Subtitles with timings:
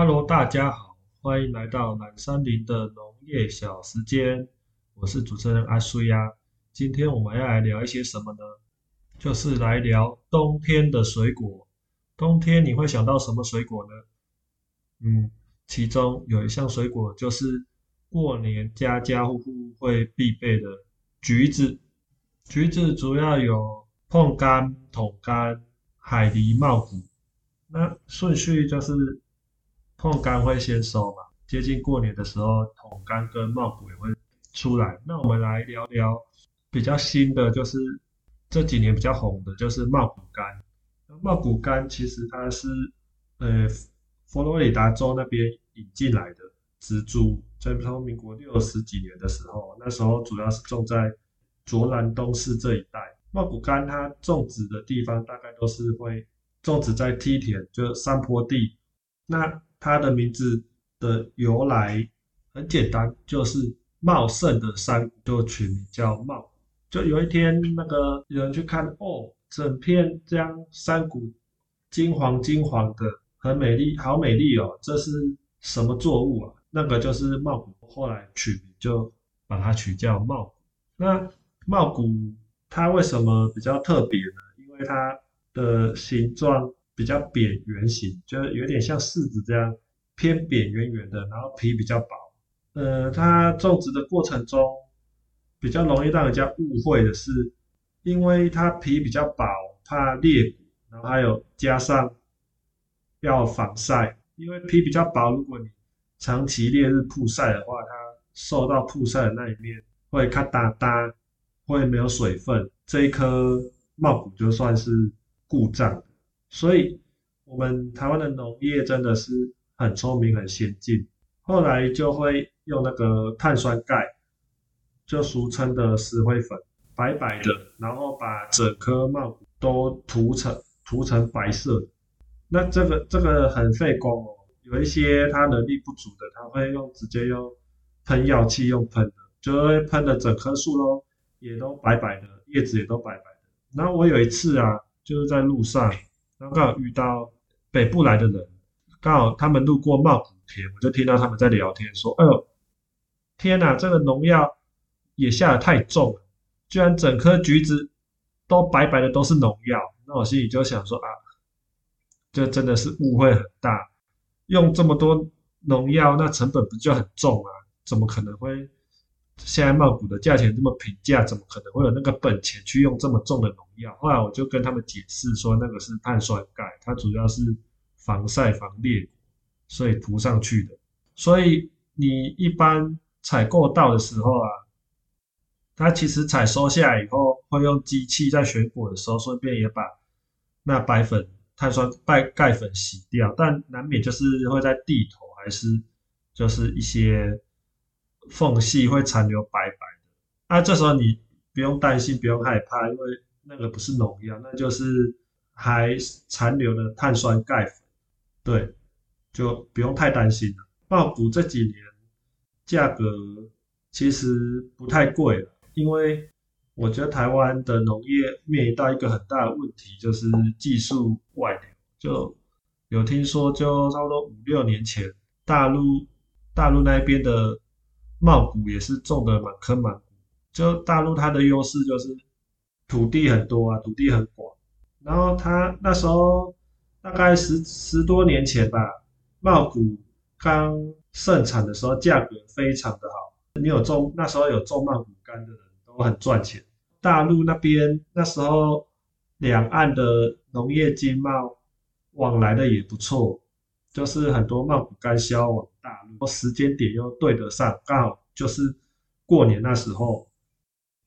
[0.00, 4.46] Hello，大家好，欢迎来到南山林的农业小时间，
[4.94, 6.16] 我是主持人阿苏呀。
[6.72, 8.38] 今天我们要来聊一些什么呢？
[9.18, 11.66] 就是来聊冬天的水果。
[12.16, 13.90] 冬天你会想到什么水果呢？
[15.00, 15.32] 嗯，
[15.66, 17.66] 其中有一项水果就是
[18.08, 20.68] 过年家家户户会必备的
[21.20, 21.76] 橘子。
[22.44, 25.60] 橘子主要有碰柑、桶柑、
[25.96, 27.02] 海梨、茂谷。
[27.66, 28.92] 那顺序就是
[29.98, 34.08] 碰柑会先收嘛，接近过年的时候，桶柑跟茂谷也会
[34.52, 34.96] 出来。
[35.04, 36.16] 那我们来聊聊
[36.70, 37.76] 比较新的，就是
[38.48, 41.18] 这几年比较红的，就是茂谷柑。
[41.20, 42.68] 茂谷柑其实它是
[43.38, 43.66] 呃
[44.26, 45.42] 佛罗里达州那边
[45.74, 46.40] 引进来的
[46.78, 51.12] 植株，在从民国六十几年的时候，那时候主要是种在
[51.64, 53.00] 卓兰东市这一带。
[53.32, 56.26] 茂谷柑它种植的地方大概都是会。
[56.60, 58.76] 种植在梯田，就是山坡地。
[59.26, 60.62] 那它的名字
[60.98, 62.08] 的由来
[62.52, 63.58] 很简单，就是
[64.00, 66.50] 茂盛的山谷就取名叫茂。
[66.90, 71.30] 就有一天，那个有人去看，哦，整片这样山谷
[71.90, 73.04] 金黄金黄的，
[73.36, 74.78] 很美丽，好美丽哦。
[74.82, 75.10] 这是
[75.60, 76.54] 什么作物啊？
[76.70, 77.74] 那个就是茂谷。
[77.80, 79.12] 后来取名就
[79.46, 80.54] 把它取叫茂谷。
[80.96, 81.30] 那
[81.66, 82.10] 茂谷
[82.70, 84.42] 它为什么比较特别呢？
[84.56, 85.18] 因为它
[85.52, 89.72] 的形状比较扁圆形，就是有点像柿子这样
[90.16, 92.08] 偏扁圆圆的，然后皮比较薄。
[92.72, 94.60] 呃，它种植的过程中
[95.60, 97.30] 比较容易让人家误会的是，
[98.02, 99.46] 因为它皮比较薄，
[99.84, 102.12] 怕裂骨，然后还有加上
[103.20, 105.66] 要防晒，因为皮比较薄，如果你
[106.18, 107.88] 长期烈日曝晒的话，它
[108.34, 111.14] 受到曝晒的那一面会咔哒哒，
[111.64, 113.56] 会没有水分，这一颗
[113.94, 114.90] 茂谷就算是。
[115.50, 116.04] 故障，
[116.50, 116.98] 所以
[117.44, 119.32] 我们台湾的农业真的是
[119.76, 121.06] 很聪明、很先进。
[121.42, 124.04] 后来就会用那个碳酸钙，
[125.06, 126.58] 就俗称的石灰粉，
[126.94, 131.86] 白白的，然后把整颗茂谷都涂成涂成白色。
[132.48, 134.28] 那这个这个很费工哦，
[134.62, 137.50] 有一些他能力不足的，他会用直接用
[138.06, 141.04] 喷药器用喷的，就会喷的整棵树都
[141.40, 143.76] 也都白白的，叶子也都白白的。
[143.76, 144.80] 然后我有一次啊。
[145.04, 145.90] 就是在路上，
[146.38, 147.30] 然后刚好遇到
[147.70, 148.48] 北部来的人，
[149.00, 152.46] 刚好他们路过茂谷田，我就听到他们在聊天，说：“哎呦，
[153.36, 154.56] 天哪，这个农药
[155.16, 156.22] 也下的太重了，
[156.68, 157.90] 居然整颗橘子
[158.46, 161.08] 都白白的，都是农药。”那我心里就想说：“啊，
[162.32, 163.90] 这真的是误会很大，
[164.46, 165.28] 用这么多
[165.60, 167.50] 农药，那成本不就很重啊？
[167.84, 168.70] 怎么可能会？”
[169.38, 173.96] 现在茂谷的价钱这么平价，怎么可能会有那个本钱去用这么重的农药？
[173.96, 177.42] 后来我就跟他们解释说，那个是碳酸钙，它主要是
[177.96, 179.08] 防晒防裂，
[179.66, 180.76] 所以涂上去的。
[181.14, 184.48] 所以你一般采购到的时候啊，
[185.76, 189.82] 它其实采收下来以后，会用机器在选果的时候，顺便也把
[190.62, 195.66] 那白粉、碳酸钙钙粉洗掉，但难免就是会在地头还是
[196.34, 197.40] 就是一些。
[198.30, 200.08] 缝隙会残留白白的，
[200.48, 201.18] 那这时候你
[201.52, 203.06] 不用担心，不用害怕，因为
[203.42, 205.14] 那个不是农药，那就是
[205.54, 205.96] 还
[206.28, 207.74] 残留的碳酸钙粉，
[208.44, 208.74] 对，
[209.32, 210.56] 就不用太担心了。
[210.88, 211.74] 茂谷这几年
[212.66, 213.04] 价格
[213.90, 216.30] 其实不太贵了，因为
[216.74, 220.26] 我觉得台湾的农业面临到一个很大的问题，就是
[220.58, 221.62] 技术外流。
[221.98, 222.36] 就
[222.88, 225.12] 有听说，就差不多五六年前，
[225.44, 226.06] 大陆
[226.54, 227.58] 大陆那边的。
[228.20, 230.00] 茂谷也是种的满坑满谷，
[230.52, 232.08] 就大陆它的优势就是
[232.86, 234.52] 土地很多啊，土地很广。
[235.02, 236.54] 然后它那时候
[237.00, 238.78] 大概十十多年前吧，
[239.40, 239.96] 茂谷
[240.36, 240.74] 刚
[241.12, 243.34] 盛产的时候，价格非常的好。
[243.60, 246.64] 你有种那时候有种茂谷柑的人都很赚钱。
[247.00, 248.86] 大陆那边那时候
[249.38, 251.56] 两岸的农业经贸
[252.12, 253.40] 往来的也不错。
[253.90, 258.60] 就是很多茂谷柑销往大陆，时间点又对得上，刚好就是
[259.24, 260.28] 过年那时候。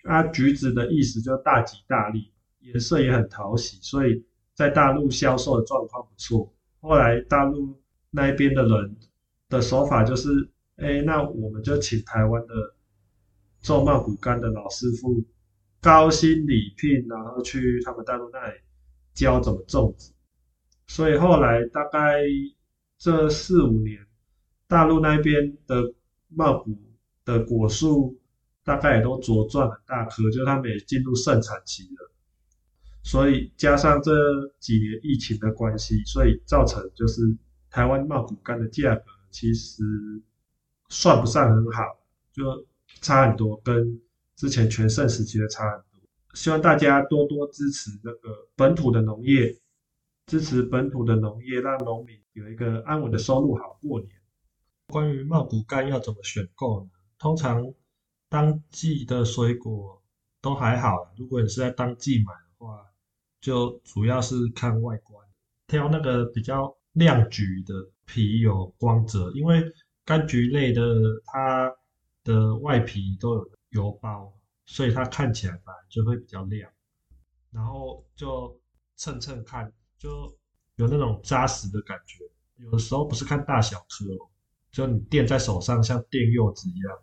[0.03, 2.31] 啊，橘子的意思就大吉大利，
[2.61, 4.25] 颜色也很讨喜，所以
[4.55, 6.51] 在大陆销售的状况不错。
[6.79, 7.79] 后来大陆
[8.09, 8.97] 那边的人
[9.47, 12.75] 的手法就是，哎，那我们就请台湾的
[13.61, 15.23] 种茂谷柑的老师傅
[15.79, 18.53] 高薪礼聘，然后去他们大陆那里
[19.13, 20.11] 教怎么种植。
[20.87, 22.23] 所以后来大概。
[23.03, 23.97] 这四五年，
[24.71, 25.93] 大陆那边的
[26.29, 26.81] 茂谷
[27.25, 28.17] 的果树
[28.63, 32.09] 大概也都茁壮很大棵，就他们也进入盛产期了。
[33.03, 34.13] 所以加上这
[34.59, 37.21] 几年疫情的关系，所以造成就是
[37.69, 39.83] 台湾茂谷柑的价格其实
[40.87, 41.83] 算不上很好，
[42.31, 42.65] 就
[43.01, 43.99] 差很多，跟
[44.37, 46.07] 之前全盛时期的差很多。
[46.33, 49.53] 希望大家多多支持那个本土的农业，
[50.27, 54.20] 支持本土的农业，让农民有一个安稳的收入，好过年。
[54.91, 56.89] 关于茂谷柑要怎么选购呢？
[57.17, 57.73] 通常
[58.29, 60.03] 当季的水果
[60.41, 62.85] 都还好，如果你是在当季买的话，
[63.39, 65.25] 就主要是看外观，
[65.65, 67.73] 挑那个比较亮橘的
[68.05, 69.63] 皮有光泽，因为
[70.05, 70.83] 柑橘类的
[71.25, 71.73] 它
[72.23, 74.31] 的外皮都有油包。
[74.67, 76.71] 所以它看起来本来就会比较亮，
[77.49, 78.57] 然后就
[78.95, 80.33] 蹭蹭看，就
[80.75, 82.23] 有那种扎实的感觉。
[82.55, 84.29] 有的时候不是看大小颗哦，
[84.71, 86.97] 就你垫在手上像垫柚子一样，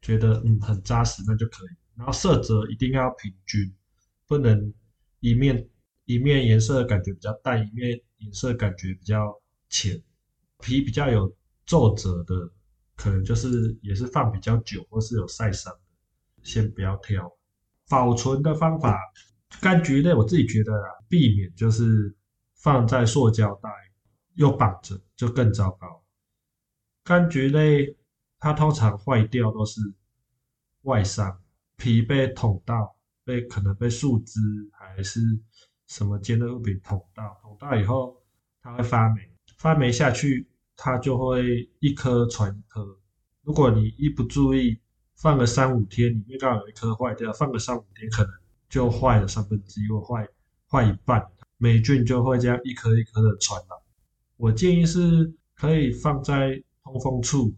[0.00, 1.68] 觉得嗯很扎实那就可以。
[1.94, 3.72] 然后色泽一定要平均，
[4.26, 4.72] 不能
[5.20, 5.68] 一面
[6.04, 10.02] 一面颜色感觉比较淡，一面颜色感觉比较浅。
[10.58, 11.34] 皮比较有
[11.66, 12.34] 皱褶的，
[12.96, 15.72] 可能就是也是放比较久或是有晒伤。
[16.42, 17.30] 先不要挑，
[17.88, 18.98] 保存的方法，
[19.60, 22.14] 柑橘类我自己觉得啊，避免就是
[22.54, 23.70] 放在塑胶袋
[24.34, 26.01] 又绑着，就更糟糕。
[27.04, 27.96] 柑橘类
[28.38, 29.80] 它通常坏掉都是
[30.82, 31.40] 外伤，
[31.76, 34.40] 皮被捅到，被可能被树枝
[34.72, 35.20] 还是
[35.86, 38.20] 什么尖的物品捅到，捅到以后
[38.60, 40.46] 它会发霉，发霉下去
[40.76, 42.98] 它就会一颗传一颗，
[43.42, 44.78] 如果你一不注意。
[45.14, 48.32] 放个三五天，里面刚好有一颗坏掉，放个三五天可能
[48.68, 50.26] 就坏了三分之一或坏
[50.68, 51.24] 坏一半，
[51.58, 53.78] 霉菌就会这样一颗一颗的传染。
[54.36, 57.54] 我建议是可以放在通风处，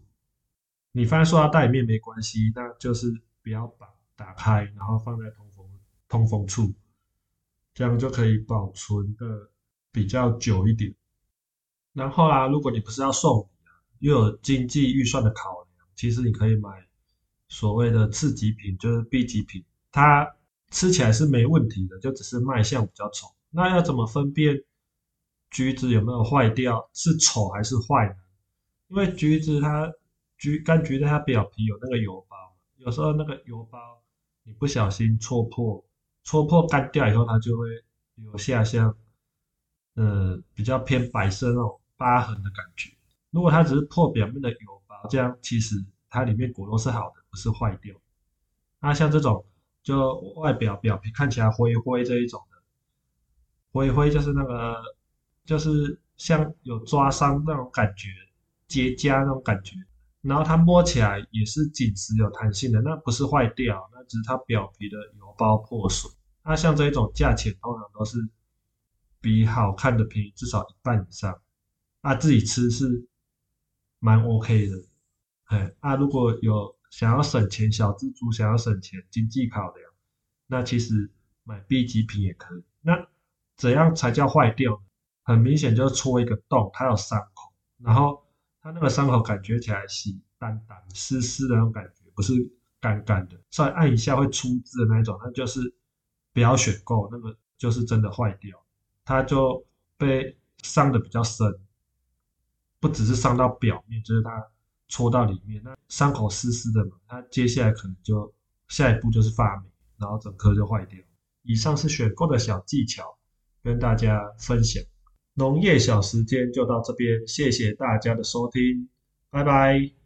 [0.91, 5.65] 你放在塑料袋里面没关系，那就是不要把打开，然后放在通风
[6.07, 6.73] 通风处，
[7.73, 9.49] 这样就可以保存的
[9.91, 10.93] 比较久一点。
[11.93, 16.69] 然后啊，如果你不是要送礼啊，又有经济预算的考量，其实你可以买。
[17.47, 20.35] 所谓的次级品就是 B 级品，它
[20.71, 23.27] 吃起来是没问题的，就只是卖相比较丑。
[23.51, 24.63] 那要怎么分辨
[25.51, 28.15] 橘子有没有坏掉，是丑还是坏呢？
[28.95, 29.93] 因为橘子它
[30.37, 34.01] 橘柑橘的它表皮有那个油包，有时候那个油包
[34.43, 35.83] 你不小心戳破，
[36.23, 37.67] 戳破干掉以后，它就会
[38.15, 38.95] 留下像
[39.95, 42.89] 呃比较偏白色那种疤痕的感觉。
[43.31, 45.75] 如果它只是破表面的油包，这样其实
[46.09, 47.15] 它里面果肉是好的。
[47.29, 47.93] 不是坏掉，
[48.79, 49.43] 那像这种
[49.83, 52.57] 就外表表皮看起来灰灰这一种的，
[53.73, 54.81] 灰灰就是那个
[55.43, 58.07] 就是像有抓伤那种感觉，
[58.67, 59.75] 结痂那种感觉，
[60.21, 66.11] 然后它摸起来也是紧实有弹性的，那不是坏掉，那只是它表皮的油包破损。
[66.43, 68.17] 那像这一种价钱通常都是
[69.21, 71.41] 比好看的便宜至少一半以上，
[72.01, 73.07] 那自己吃是
[73.99, 74.73] 蛮 OK 的，
[75.45, 76.75] 哎，啊如果有。
[76.91, 79.91] 想要省钱，小资族想要省钱，经济考量，
[80.47, 81.11] 那其实
[81.43, 82.63] 买 B 级品也可以。
[82.79, 83.05] 那
[83.57, 84.81] 怎样才叫坏掉？
[85.23, 88.24] 很明显就是戳一个洞，它有伤口，然后
[88.65, 92.33] 它那个伤口感觉起来细淡淡、湿湿的那种感觉，不是
[92.81, 95.71] 干干的，稍微按一下会出汁的那种，那就是
[96.33, 98.59] 不要选购，那个就是真的坏掉，
[99.03, 99.63] 它就
[99.97, 101.47] 被伤的比较深，
[102.79, 104.43] 不只是伤到表面，就是它。
[104.87, 108.31] 戳到里面，那伤口湿湿的嘛，它接下来可能就
[108.67, 109.63] 下一步就是发霉，
[109.97, 110.99] 然后整颗就坏掉。
[111.41, 113.17] 以上是选购的小技巧，
[113.63, 114.83] 跟大家分享。
[115.35, 118.87] 农业小时间就到这边，谢谢大家的收听，
[119.29, 120.04] 拜拜。